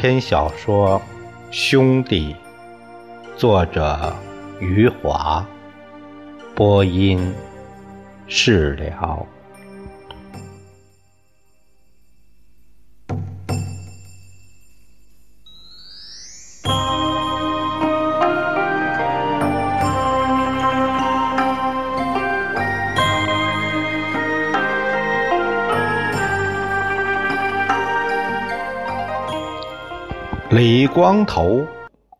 [0.00, 1.00] 篇小说
[1.50, 2.32] 《兄弟》，
[3.36, 4.14] 作者
[4.60, 5.44] 余华，
[6.54, 7.34] 播音
[8.28, 9.26] 释了。
[30.58, 31.68] 李光头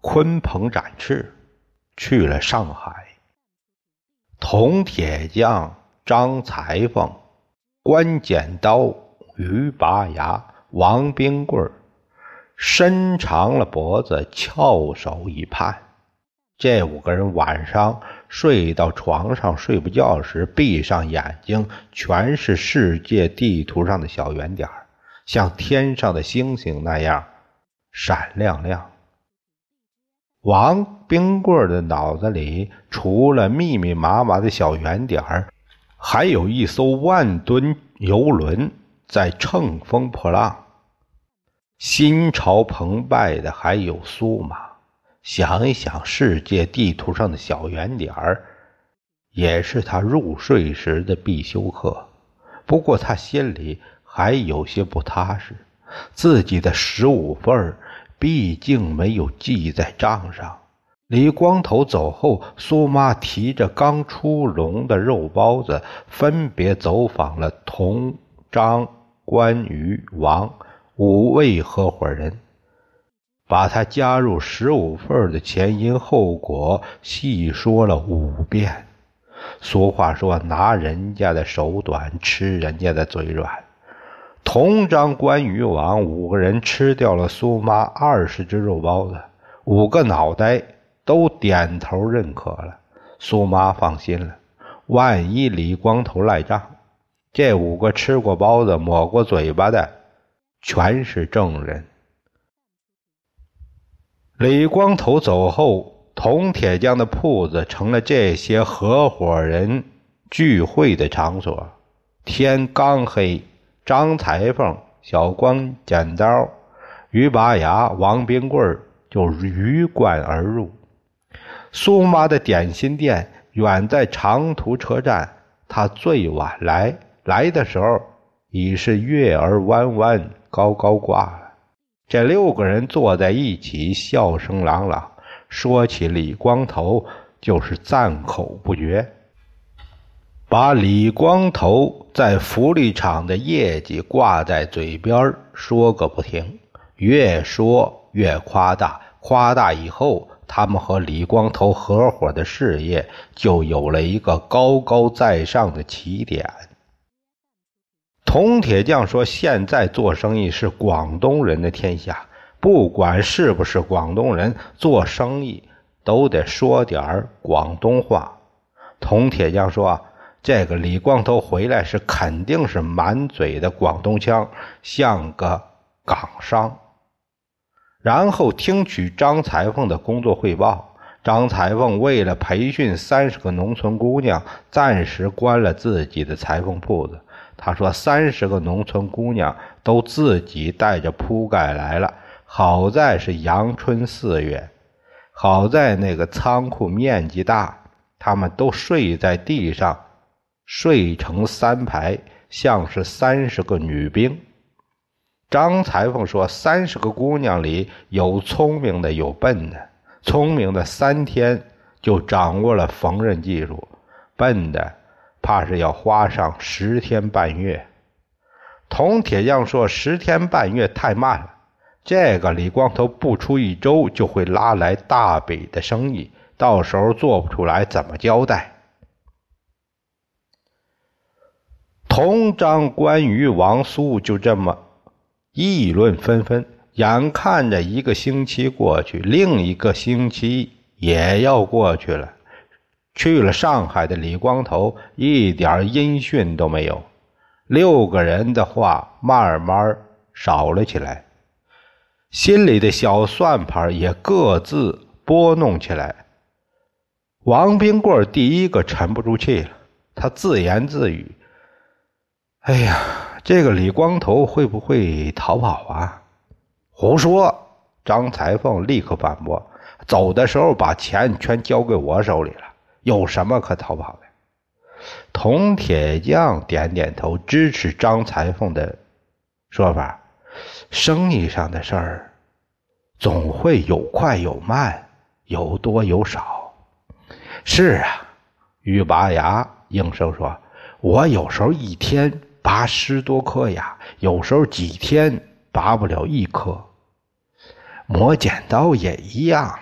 [0.01, 1.35] 鲲鹏展翅
[1.97, 3.09] 去了上海，
[4.39, 5.75] 铜铁匠
[6.07, 7.13] 张裁缝、
[7.83, 8.95] 关剪刀
[9.35, 11.69] 于拔牙、王冰棍
[12.55, 15.77] 伸长了脖子翘首以盼。
[16.59, 24.69] 这五个人晚上睡到床上睡不觉时，闭上眼睛，全是世界地图上的小圆点
[25.27, 27.25] 像天上的星星那样。
[28.01, 28.93] 闪亮亮。
[30.43, 35.53] 王冰棍的脑子里除了密密麻麻的小圆点儿，
[35.97, 38.71] 还有一艘万吨游轮
[39.09, 40.65] 在乘风破浪。
[41.79, 44.59] 心潮澎湃的还有苏马。
[45.25, 48.45] 想一想，世界地图上的小圆点儿，
[49.33, 52.07] 也是他入睡时的必修课。
[52.65, 55.57] 不过他心里还有些不踏实，
[56.13, 57.77] 自己的十五份儿。
[58.19, 60.59] 毕竟没有记在账上。
[61.07, 68.15] 李光头走后，苏妈提着刚出笼的肉包子，分别走访了童、
[68.53, 68.87] 张、
[69.25, 70.53] 关、于、王
[70.97, 72.39] 五位合伙人，
[73.47, 78.85] 把他加入十五份的前因后果细说了五遍。
[79.61, 83.51] 俗话说：“拿人家的手短，吃人家的嘴软。”
[84.51, 89.21] 同张关羽王五个人吃掉了苏妈二十只肉包子，
[89.65, 90.63] 五个脑袋
[91.05, 92.79] 都点头认可了。
[93.19, 94.37] 苏妈放心了，
[94.87, 96.63] 万一李光头赖账，
[97.31, 99.87] 这五个吃过包子、抹过嘴巴的
[100.63, 101.85] 全是证人。
[104.39, 109.85] 李光头走后，铜铁匠的铺子成了这些合伙人
[110.31, 111.69] 聚会的场所。
[112.25, 113.43] 天刚黑。
[113.89, 116.47] 张裁缝、小光剪刀、
[117.11, 118.79] 于拔牙、王冰棍
[119.09, 120.71] 就鱼贯而入。
[121.73, 125.27] 苏妈的点心店远在长途车站，
[125.67, 126.95] 他最晚来，
[127.25, 127.99] 来的时候
[128.51, 131.53] 已是月儿弯弯，高高挂了。
[132.07, 135.11] 这六个人坐在一起，笑声朗朗，
[135.49, 137.07] 说起李光头
[137.41, 139.11] 就是赞口不绝。
[140.47, 146.59] 把李光头在福利厂的业绩挂在嘴边说个不停，
[146.97, 149.01] 越说越夸大。
[149.21, 156.45] 夸大以后，他们和李光头合伙的事业就有了一个高高在上的起点。
[158.25, 162.27] 铜铁匠说：“现在做生意是广东人的天下，
[162.59, 165.63] 不管是不是广东人，做生意
[166.03, 168.41] 都得说点广东话。”
[168.99, 170.05] 铜铁匠说。
[170.49, 174.51] 这个李光头回来是肯定是满嘴的广东腔，
[174.83, 175.63] 像个
[176.07, 176.75] 港商。
[178.01, 180.97] 然后听取张裁缝的工作汇报。
[181.23, 187.21] 张裁缝为了培训三十个农村姑娘，暂时关了自己的裁缝铺子。
[187.55, 192.15] 他说：“三十个农村姑娘都自己带着铺盖来了。
[192.47, 194.67] 好在是阳春四月，
[195.31, 197.77] 好在那个仓库面积大，
[198.19, 199.95] 他们都睡在地上。”
[200.71, 202.19] 睡成三排，
[202.51, 204.39] 像是三十个女兵。
[205.49, 209.89] 张裁缝说：“三十个姑娘里有聪明的，有笨的。
[210.21, 211.63] 聪明的三天
[212.03, 213.89] 就掌握了缝纫技术，
[214.37, 214.93] 笨的
[215.41, 217.87] 怕是要花上十天半月。”
[218.91, 221.51] 铜铁匠说：“十天半月太慢了，
[222.05, 228.71] 这个李光头不出一周就会拉来大笔的生意，到时候做不出来怎么交代？”
[232.19, 234.77] 同张关于王苏就这么
[235.53, 242.35] 议论纷纷，眼看着一个星期过去，另一个星期也要过去了。
[243.15, 247.01] 去了上海的李光头一点音讯都没有，
[247.69, 249.97] 六个人的话慢慢
[250.35, 251.25] 少了起来，
[252.33, 256.27] 心里的小算盘也各自拨弄起来。
[257.45, 259.71] 王冰棍第一个沉不住气了，
[260.17, 261.31] 他自言自语。
[262.61, 262.99] 哎呀，
[263.45, 266.23] 这个李光头会不会逃跑啊？
[266.91, 267.67] 胡说！
[268.05, 269.71] 张裁缝立刻反驳
[270.07, 272.63] ：“走的时候把钱全交给我手里了，
[273.03, 274.21] 有什么可逃跑的？”
[275.33, 278.97] 铜铁匠点点头，支持张裁缝的
[279.71, 280.19] 说法
[280.91, 282.33] ：“生意上的事儿，
[283.19, 285.07] 总会有快有慢，
[285.45, 286.73] 有多有少。”
[287.65, 288.27] 是啊，
[288.81, 290.57] 于拔牙应声说
[291.01, 295.41] ：“我有时候一天拔十多颗牙，有时候几天
[295.73, 296.79] 拔不了一颗。”
[298.07, 299.79] 磨剪刀也一样，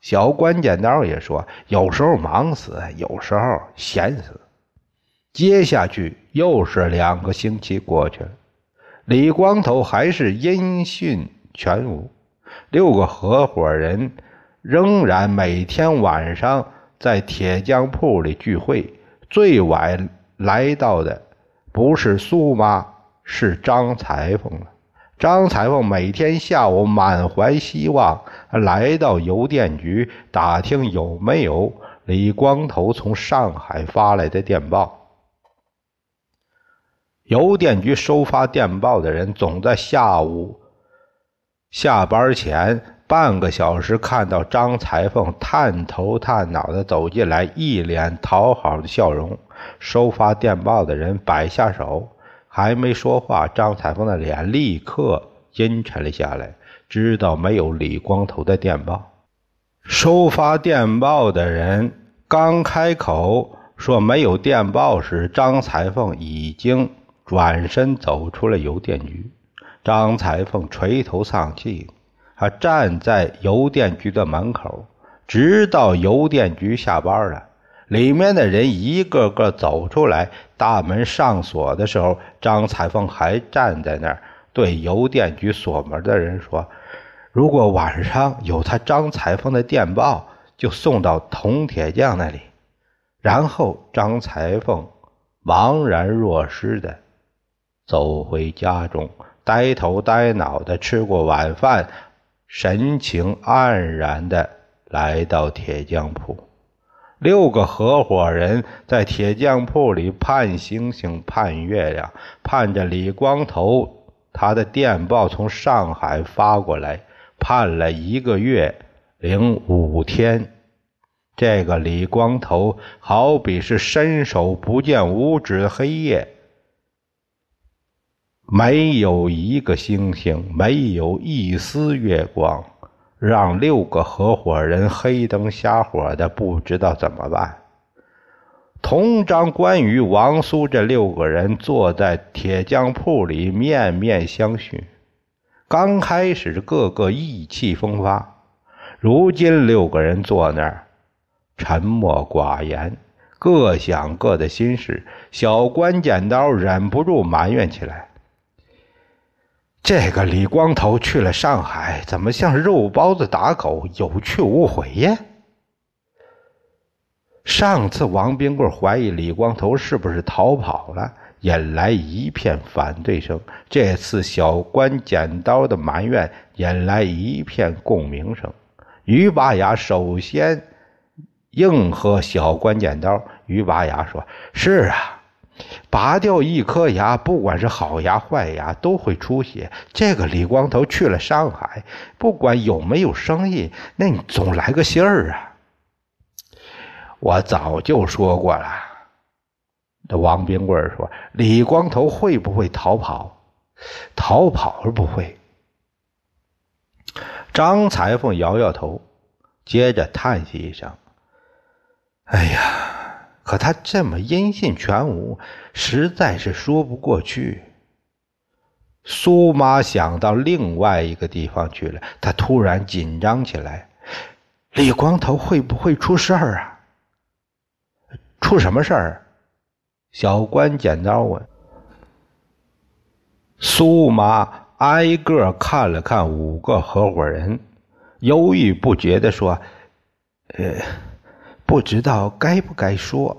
[0.00, 4.40] 小关剪刀也说：“有时候忙死，有时候闲死。”
[5.34, 8.30] 接下去又是两个星期过去了，
[9.04, 12.10] 李光头还是音讯全无。
[12.70, 14.10] 六个合伙人
[14.62, 16.66] 仍然每天晚上
[16.98, 18.94] 在铁匠铺里聚会，
[19.28, 20.08] 最晚
[20.38, 21.20] 来到的
[21.72, 22.86] 不是苏妈，
[23.24, 24.66] 是张裁缝了。
[25.18, 31.72] 张裁缝每天下午满怀希望来到邮电局打听有没有
[32.04, 34.98] 李光头从上海发来的电报。
[37.22, 40.60] 邮电局收发电报的人总在下午
[41.70, 49.38] 下班前半个小时看到张裁缝探头探脑的走进来，一脸讨好的笑容。
[49.78, 52.08] 收发电报的人摆下手。
[52.48, 56.54] 还没说话，张彩凤的脸立刻阴沉了下来。
[56.88, 59.10] 知道没有李光头的电报。
[59.82, 61.92] 收发电报的人
[62.28, 66.90] 刚开口说没有电报时，张彩凤已经
[67.24, 69.30] 转身走出了邮电局。
[69.82, 71.88] 张彩凤垂头丧气，
[72.36, 74.86] 他站在邮电局的门口，
[75.26, 77.42] 直到邮电局下班了。
[77.92, 84.22] 里面的人一个个走出来，大门上锁的时候，张彩凤还站在那儿，
[84.54, 86.66] 对邮电局锁门的人说
[87.32, 92.40] ：“如果晚上有他张彩凤的电报，就送到铜铁匠那里。”
[93.20, 94.88] 然后张彩凤
[95.44, 96.96] 茫然若失的
[97.86, 99.10] 走回家中，
[99.44, 101.86] 呆头呆脑的吃过晚饭，
[102.46, 104.48] 神情黯然的
[104.86, 106.48] 来到铁匠铺。
[107.22, 117.00] 六个合伙人在铁匠铺里盼星星盼月亮，盼着李光头他的电报从上海发过来，
[117.38, 118.74] 盼了一个月
[119.18, 120.52] 零五天。
[121.36, 126.26] 这个李光头好比是伸手不见五指的黑夜，
[128.48, 132.64] 没有一个星星，没有一丝月光。
[133.24, 137.58] 让六个合伙人黑灯瞎火的，不知道怎么办。
[138.82, 144.82] 同张、关羽、王苏这六个人坐在铁匠铺里，面面相觑。
[145.68, 148.42] 刚开始，个个意气风发，
[148.98, 150.86] 如今六个人坐那儿，
[151.56, 152.96] 沉默寡言，
[153.38, 155.06] 各想各的心事。
[155.30, 158.08] 小关剪刀忍不住埋怨起来。
[159.82, 165.18] 这个李光头去了上海，怎么像肉包子打狗，有去无回呀？
[167.44, 173.40] 上次王冰棍怀疑李光头是不是逃跑了，引来一片反对声。
[173.68, 178.48] 这次小关剪刀的埋怨引来一片共鸣声。
[179.04, 180.62] 于拔牙首先
[181.50, 183.20] 应和小关剪刀。
[183.46, 184.24] 于拔牙说
[184.54, 185.18] ：“是啊。”
[185.90, 189.70] 拔掉一颗牙，不管是好牙坏牙，都会出血。
[189.92, 191.84] 这个李光头去了上海，
[192.18, 195.52] 不管有没有生意，那你总来个信儿啊！
[197.20, 198.66] 我早就说过了。
[200.08, 203.40] 这王冰棍说：“李光头会不会逃跑？
[204.16, 205.38] 逃跑是不会。”
[207.54, 209.00] 张裁缝摇摇头，
[209.64, 210.90] 接着叹息一声
[212.24, 212.98] ：“哎呀！”
[213.42, 215.38] 可他这么音信全无，
[215.74, 217.62] 实在是说不过去。
[219.04, 223.88] 苏妈想到另外一个地方去了，她突然紧张起来
[224.74, 226.80] ：“李光头会不会出事儿啊？
[228.40, 229.26] 出什么事儿？”
[230.12, 231.44] 小关剪刀问。
[233.58, 237.58] 苏妈挨个看了看五个合伙人，
[238.20, 239.60] 犹豫不决的说
[240.54, 240.74] ：“呃。”
[241.72, 243.34] 不知道该不该说，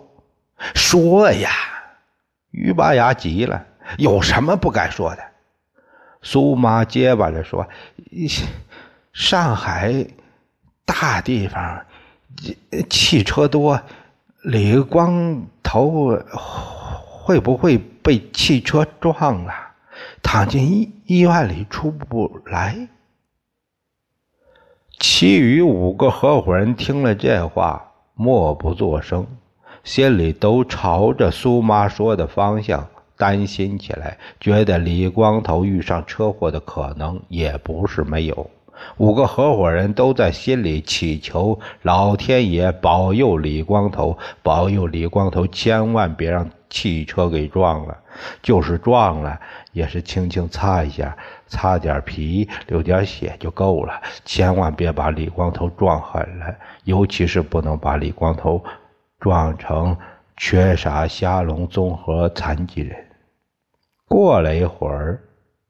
[0.74, 1.52] 说呀！
[2.50, 3.64] 于拔牙急了，
[4.00, 5.24] 有什么不该说的？
[6.24, 7.70] 苏妈结巴着说
[9.14, 10.08] ：“上海
[10.84, 11.86] 大地方，
[12.90, 13.80] 汽车多，
[14.42, 16.20] 李光头
[17.06, 19.54] 会不会被汽车撞了，
[20.24, 22.88] 躺进医医院里出不来？”
[24.98, 29.26] 其余五个合伙人听了这话，默不作声，
[29.84, 38.50] 心里都朝着苏妈说的方向担心起来，觉得李光头遇上车祸的可能也不是没有。
[38.98, 47.96] 五个合伙人都在心里祈求老天爷保佑李光头，保佑李光头，千万别让汽车给撞了。
[48.42, 49.40] 就是撞了，
[49.72, 51.16] 也是轻轻擦一下，
[51.48, 54.02] 擦点皮，流点血就够了。
[54.26, 58.64] 千万别把李光头撞狠了，尤其是不能把李光头
[59.20, 59.96] 撞成
[60.36, 62.98] 缺啥瞎聋综合残疾人。
[64.08, 65.20] 过了一会儿，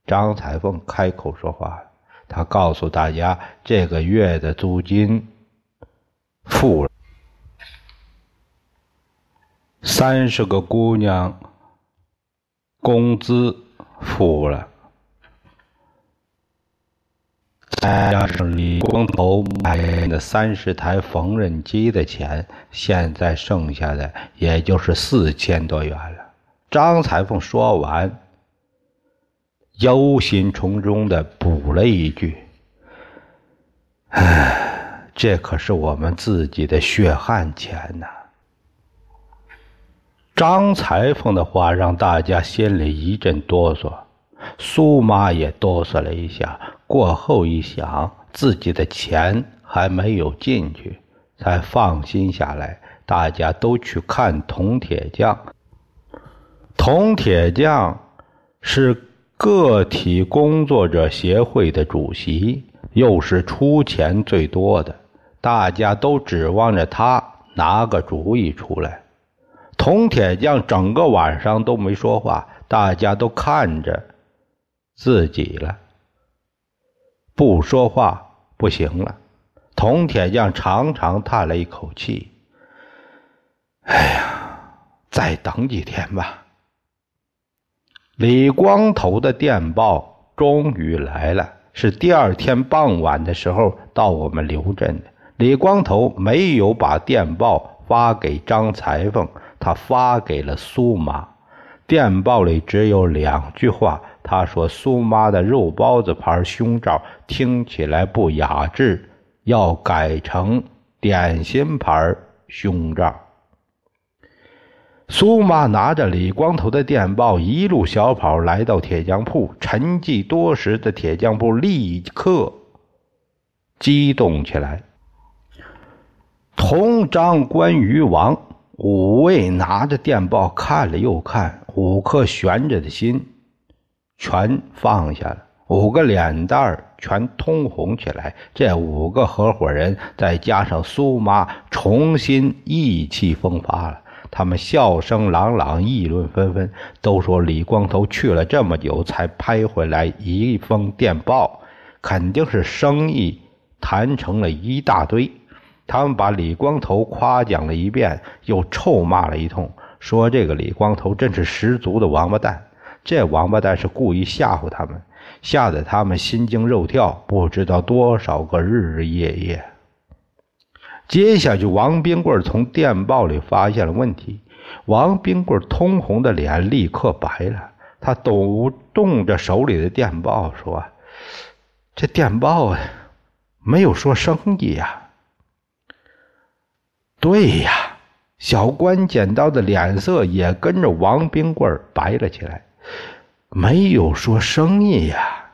[0.06, 1.82] 张彩凤开口说话。
[2.28, 5.26] 他告诉大家，这个月的租金
[6.46, 6.90] 付了，
[9.84, 11.38] 三十个姑娘
[12.80, 13.56] 工资
[14.00, 14.68] 付了，
[17.70, 26.34] 再加上李光头买的三十台缝纫机的钱，现在剩下的也就是四千多元了。
[26.72, 28.20] 张裁缝说完。
[29.80, 32.38] 忧心忡忡的补了一句
[34.10, 38.06] ：“唉，这可是我们自己的血汗钱呐。”
[40.36, 43.94] 张裁缝的话让大家心里一阵哆嗦，
[44.58, 46.60] 苏妈也哆嗦了一下。
[46.88, 51.00] 过后一想，自己的钱还没有进去，
[51.38, 52.80] 才放心下来。
[53.06, 55.38] 大家都去看铜铁匠。
[56.78, 58.00] 铜铁匠
[58.62, 59.10] 是。
[59.36, 62.64] 个体工作者协会的主席，
[62.94, 64.96] 又是出钱最多的，
[65.42, 67.22] 大家都指望着他
[67.54, 69.03] 拿个主意出来。
[69.78, 74.04] 铜铁匠整个晚上都没说话，大家都看着
[74.96, 75.78] 自己了。
[77.36, 79.16] 不说话不行了，
[79.76, 82.32] 铜铁匠长长叹了一口气
[83.84, 84.70] ：“哎呀，
[85.10, 86.46] 再等几天吧。”
[88.16, 95.08] 李光头的电报终于来了，是第二天傍晚的时候到我们刘镇的。
[95.38, 99.28] 李光头没有把电报发给张裁缝，
[99.64, 101.26] 他发给了苏妈。
[101.88, 109.10] 电报里只有两句话，他说：“苏妈的肉包子牌胸罩听起来不雅致，
[109.44, 110.62] 要改成
[111.00, 112.14] 点心牌
[112.48, 113.16] 胸罩。”
[115.10, 119.54] 苏妈拿着李光头的电报，一路小跑来到铁匠铺。
[119.60, 122.52] 沉寂多时的铁匠铺立刻
[123.80, 124.82] 激动起来。
[126.56, 128.40] 同张、关于王
[128.78, 133.24] 五位拿着电报看了又看，五颗悬着的心
[134.18, 135.38] 全放下了，
[135.68, 138.34] 五个脸蛋儿全通红起来。
[138.52, 144.00] 这五个合伙人再加上苏妈，重新意气风发了。
[144.32, 151.62] 他们笑声朗朗，议论纷纷，都说李光头去了这么久才拍回来一封电报，
[152.02, 153.40] 肯定是生意
[153.80, 155.32] 谈成了一大堆。
[155.86, 162.68] 他们把李光头夸奖了一遍，又臭骂了一通，说这个李光头真是十足的王八蛋。
[163.04, 165.02] 这王八蛋是故意吓唬他们，
[165.42, 169.66] 吓得他们心惊肉跳，不知道多少个日日夜夜。
[171.10, 174.40] 接下去，王冰棍从电报里发现了问题。
[174.86, 180.82] 王冰棍通红的脸立刻白了，他抖动着手里的电报说
[181.94, 182.74] ：“这电报
[183.62, 185.02] 没有说生意呀。”
[187.24, 187.72] 对呀，
[188.38, 192.62] 小关剪刀的脸色也跟着王冰棍白了起来，
[193.50, 195.46] 没有说生意呀。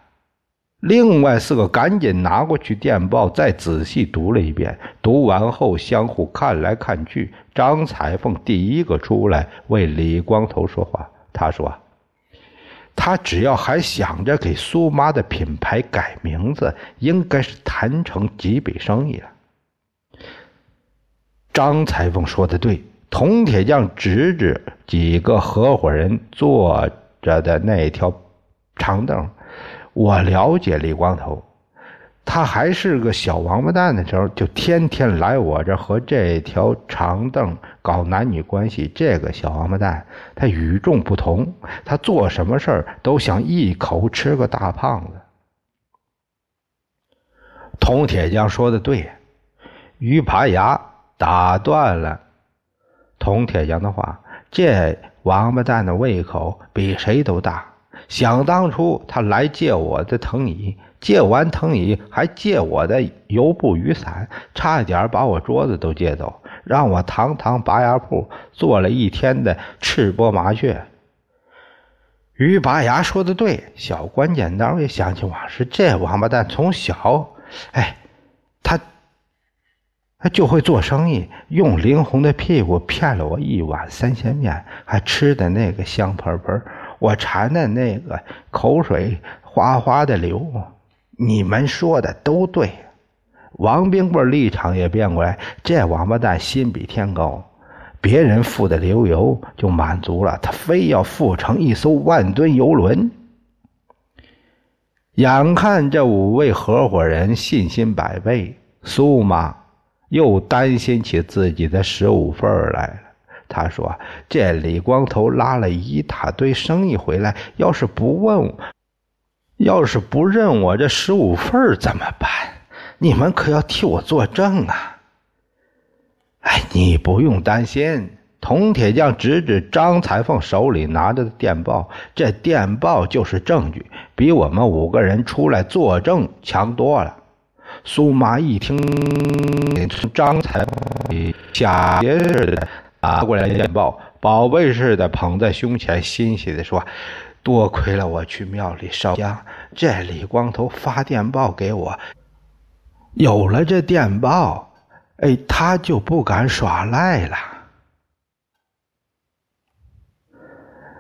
[0.80, 4.80] 另外四个赶紧拿过去电报，再仔细读了一遍。
[5.00, 7.32] 读完后，相互看来看去。
[7.54, 11.08] 张彩凤第一个出来为李光头说话。
[11.32, 11.72] 他说
[12.98, 19.28] ：“他只要还想着给苏妈的品牌改名字，应该是谈成几笔生意了。”
[21.60, 22.82] 张裁缝说的对。
[23.10, 26.90] 铜铁匠指指几个合伙人坐
[27.22, 28.14] 着的那条
[28.78, 29.30] 长凳。
[29.92, 31.44] 我了解李光头，
[32.24, 38.90] 他还是个小王八蛋的时候，就天天来我这和这条长凳搞男女关系。
[38.96, 45.20] 这个小王八蛋，他与众不同，他做什么事儿都想一口吃个大胖子。
[47.82, 49.10] 铜铁匠说的对，
[49.98, 50.80] 鱼爬牙
[51.20, 52.20] 打断了
[53.20, 54.20] 铜铁匠的话。
[54.50, 57.64] 这王八蛋的胃口比谁都大。
[58.08, 70.84] 想当初，他来借我的藤椅，借完藤椅还借我的油布雨伞，差一点把我桌子都借走，让我堂堂拔牙铺做了一天的赤膊麻雀。
[72.36, 77.30] 于拔牙说的对，小关剪刀也想起往事，这王八蛋从小，
[77.74, 77.98] 哎，
[78.64, 78.80] 他
[80.22, 86.62] 他就会做生意，用林红的屁股骗了我一碗三鲜面，还吃的那个香喷喷，
[87.00, 88.20] 我馋的那个
[88.52, 90.46] 口水哗哗的流。
[91.18, 92.70] 你们说的都对，
[93.54, 95.40] 王冰棍立场也变过来。
[95.64, 97.42] 这王八蛋心比天高，
[98.02, 103.10] 别人富的流油就满足了，他非要富成一艘万吨游轮。
[105.16, 109.56] 眼看这五位合伙人信心百倍，苏妈
[110.10, 112.94] 又担心起自己的十五份来了。
[113.48, 113.98] 他说
[114.30, 118.54] ：“这李光头拉了一大堆生意回来，要是不问。”
[119.58, 122.30] 要是不认我这十五份怎么办？
[122.98, 124.98] 你们可要替我作证啊！
[126.40, 128.10] 哎，你不用担心。
[128.40, 133.86] 铜铁匠指指张裁缝手里拿着的电报，这电报就是证据，
[134.16, 137.18] 比我们五个人出来作证强多了。
[137.84, 138.78] 苏妈一听，
[140.14, 142.68] 张彩凤下邪似的
[143.02, 146.86] 拿过来电报，宝贝似的捧在胸前，欣喜的说。
[147.42, 151.98] 多亏了我去庙里烧香，这李光头发电报给我，
[153.14, 154.74] 有了这电报，
[155.18, 157.38] 哎，他就不敢耍赖了。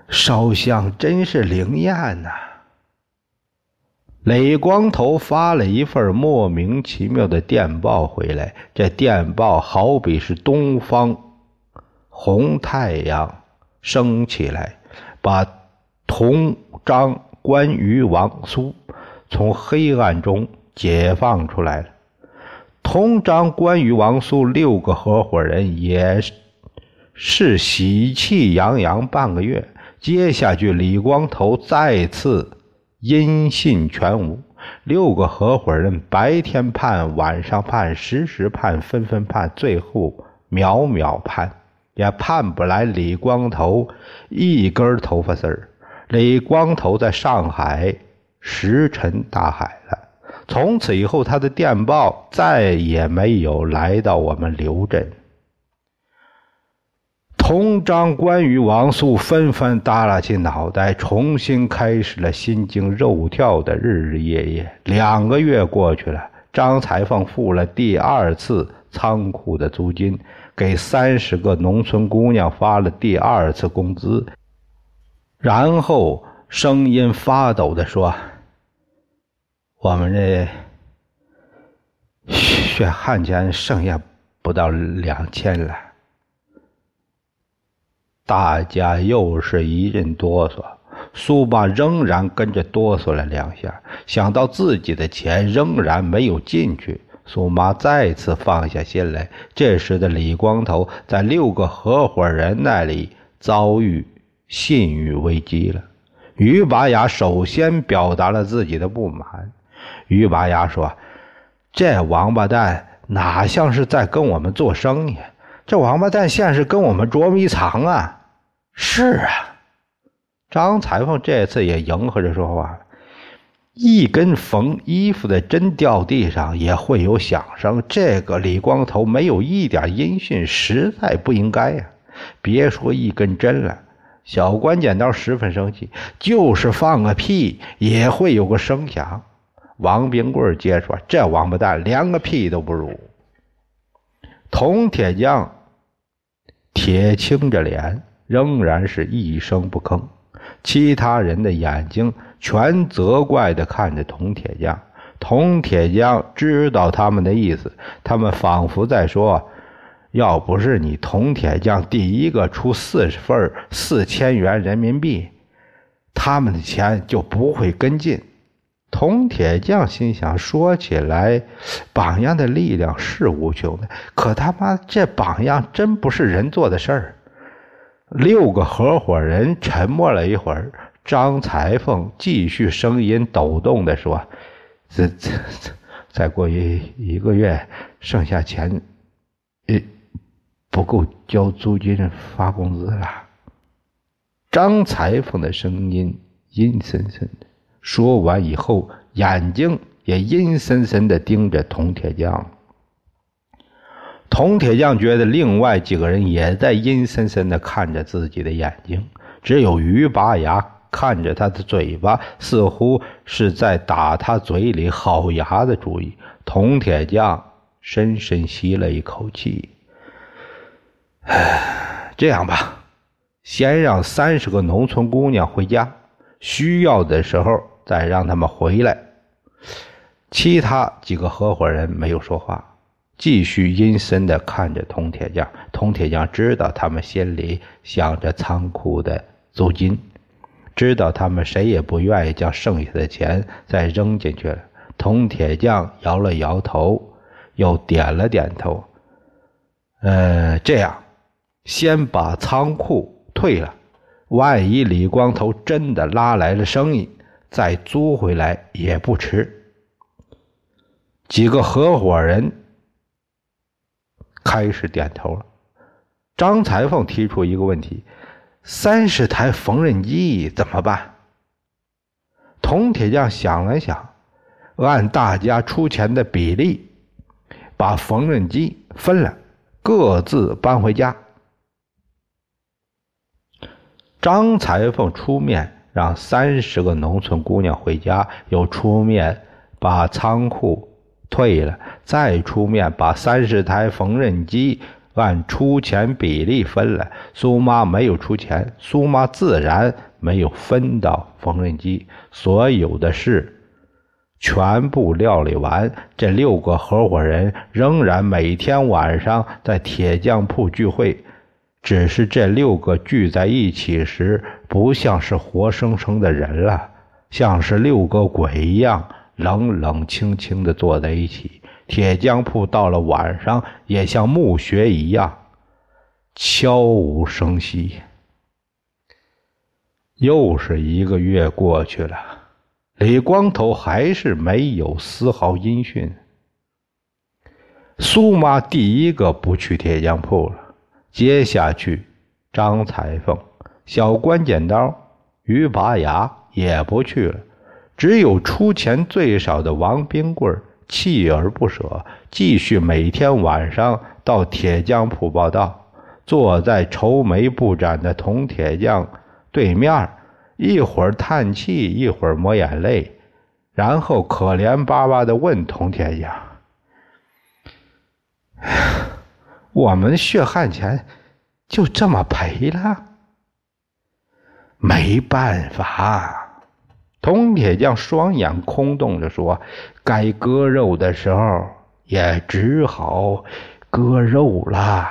[0.08, 1.94] 烧香真是灵验
[2.24, 2.30] 呐！
[4.24, 11.18] 李光头发了一份莫名其妙的电报回来，这电报好比是东方
[12.10, 13.44] 红太阳
[13.82, 14.78] 升起来，
[15.22, 15.46] 把。
[16.12, 18.74] 同张、关于、王苏
[19.30, 21.88] 从黑暗中解放出来了。
[22.82, 26.20] 同张、关于、王苏六个合伙人也
[27.14, 29.70] 是喜气洋洋半个月。
[30.00, 32.58] 接下去，李光头再次
[33.00, 34.42] 音信全无。
[34.84, 41.50] 六个合伙人白天判，晚上判，时时判，分分判，最后秒秒判，
[41.94, 43.88] 也判不来李光头
[44.28, 45.70] 一根头发丝儿。
[46.10, 47.96] 李光头在上海
[48.42, 49.98] 石沉大海了。
[50.48, 55.10] 从此以后，他的电报再也没有来到我们刘镇。
[57.50, 64.72] 同章、关羽、王素纷纷耷拉起脑袋，重新开始了心惊肉跳的日日夜夜。
[64.84, 70.16] 两个月过去了，张裁缝付了第二次仓库的租金，
[70.56, 74.24] 给三十个农村姑娘发了第二次工资。
[75.40, 78.14] 然后声音发抖的说
[79.82, 80.48] ：“我们这
[82.28, 84.00] 血汗钱剩下
[84.44, 85.76] 不到两千了。”
[88.30, 90.64] 大家又是一阵哆嗦。
[91.16, 99.28] 苏巴仍然跟着哆嗦了两下，想到自己的钱仍然没有进去，苏妈再次放下心来。
[99.56, 104.06] 这时的李光头在六个合伙人那里遭遇。
[104.48, 105.84] 信誉危机了。
[106.36, 109.52] 于拔牙首先表达了自己的不满。
[110.08, 110.92] 于拔牙说
[111.72, 115.18] ：“这王八蛋哪像是在跟我们做生意？
[115.68, 118.16] 这王八蛋像是跟我们捉迷藏啊！”
[118.82, 119.60] 是啊，
[120.50, 122.80] 张裁缝这次也迎合着说话
[123.76, 127.84] ：“一根缝衣服的针掉地上也会有响声。
[127.90, 131.86] 这个李光头没有一点音讯，实在不应该呀！
[132.42, 133.80] 别说一根针了。”
[134.24, 139.24] 小关剪刀十分生气，就是放个屁也会有个声响。
[139.76, 142.98] 王冰棍接着说：“这王八蛋连个屁都不如。”
[144.50, 145.54] 铜铁匠
[146.74, 150.00] 铁青着脸，仍然是一声不吭。
[150.64, 154.80] 其他人的眼睛全责怪的看着铜铁匠。
[155.20, 159.50] 铜铁匠知道他们的意思，他们仿佛在说。
[160.12, 165.28] 要不是你铜铁匠第一个出四十份四千元人民币，
[166.16, 168.20] 他们的钱就不会跟进。
[168.90, 171.44] 铜铁匠心想：说起来，
[171.94, 177.16] 榜样的力量是无穷的，可他妈这榜样真不是人做的事儿。
[178.10, 180.72] 六个合伙人沉默了一会儿，
[181.06, 184.22] 张裁缝继续声音抖动的说
[184.90, 185.72] ：“这、这、这
[186.12, 187.68] 再过一一个月，
[188.00, 188.82] 剩下钱，
[189.68, 189.82] 呃。”
[190.72, 193.08] 不够交租金、发工资了。
[194.52, 196.16] 张裁缝的声音
[196.52, 197.48] 阴森森的，
[197.82, 202.52] 说完以后，眼睛也阴森森地盯着铜铁匠。
[204.30, 209.10] 铜铁匠觉得另外几个人也在阴森森地看着自己的眼睛，
[209.42, 216.16] 只有于拔牙看着他的嘴巴，似乎是在打他嘴里好牙的主意。
[216.46, 217.44] 铜铁匠
[217.82, 219.70] 深深吸了一口气，
[221.24, 222.76] 唉，这样吧，
[223.44, 225.92] 先让三十个农村姑娘回家，
[226.40, 228.98] 需要的时候再让他们回来。
[230.32, 232.69] 其他几个合伙人没有说话。
[233.20, 235.46] 继续阴森地看着铜铁匠。
[235.74, 240.00] 铜铁匠知道他们心里想着仓库的租金，
[240.74, 244.58] 知道他们谁也不愿意将剩下的钱再扔进去了。
[244.98, 247.14] 铜铁匠摇了摇头，
[247.56, 248.82] 又点了点头。
[250.02, 251.04] 呃，这样，
[251.66, 253.76] 先把仓库退了，
[254.30, 257.10] 万一李光头真的拉来了生意，
[257.50, 259.62] 再租回来也不迟。
[261.28, 262.50] 几个合伙人。
[264.50, 265.46] 开始点头了。
[266.36, 268.04] 张裁缝提出一个问题：
[268.64, 271.14] 三十台缝纫机怎么办？
[272.60, 274.10] 铜铁匠想了想，
[274.78, 276.90] 按大家出钱的比例，
[277.78, 279.38] 把缝纫机分了，
[279.84, 281.16] 各自搬回家。
[284.20, 289.46] 张裁缝出面让三十个农村姑娘回家，又出面
[289.78, 290.89] 把仓库。
[291.30, 294.82] 退了，再出面把三十台缝纫机
[295.14, 297.10] 按出钱比例分了。
[297.34, 302.08] 苏妈没有出钱，苏妈自然没有分到缝纫机。
[302.32, 303.56] 所有的事
[304.40, 311.24] 全部料理完，这六个合伙人仍然每天晚上在铁匠铺聚会，
[311.82, 316.90] 只是这六个聚在一起时，不像是活生生的人了，
[317.30, 319.06] 像是六个鬼一样。
[319.40, 325.46] 冷冷清清的坐在一起，铁匠铺到了晚上也像墓穴一样
[326.36, 328.02] 悄无声息。
[330.16, 332.18] 又是一个月过去了，
[332.98, 336.14] 李光头还是没有丝毫音讯。
[337.98, 340.76] 苏妈第一个不去铁匠铺了，
[341.12, 342.06] 接下去
[342.52, 343.38] 张裁缝、
[343.86, 344.94] 小关剪刀、
[345.44, 347.40] 于拔牙也不去了。
[348.00, 350.58] 只有出钱最少的王冰棍
[350.88, 355.86] 锲而不舍，继续每天晚上到铁匠铺报道，
[356.26, 359.06] 坐在愁眉不展的铜铁匠
[359.52, 360.10] 对面，
[360.56, 363.20] 一会儿叹气，一会儿抹眼泪，
[363.74, 366.34] 然后可怜巴巴的问铜铁匠
[369.74, 371.06] ：“我们血汗钱
[371.68, 373.04] 就这么赔了？
[374.78, 376.38] 没办法。”
[377.30, 379.62] 铜铁匠双眼空洞着说
[380.04, 381.68] ：“该割肉的时候，
[382.08, 383.44] 也只好
[383.92, 385.08] 割肉了。”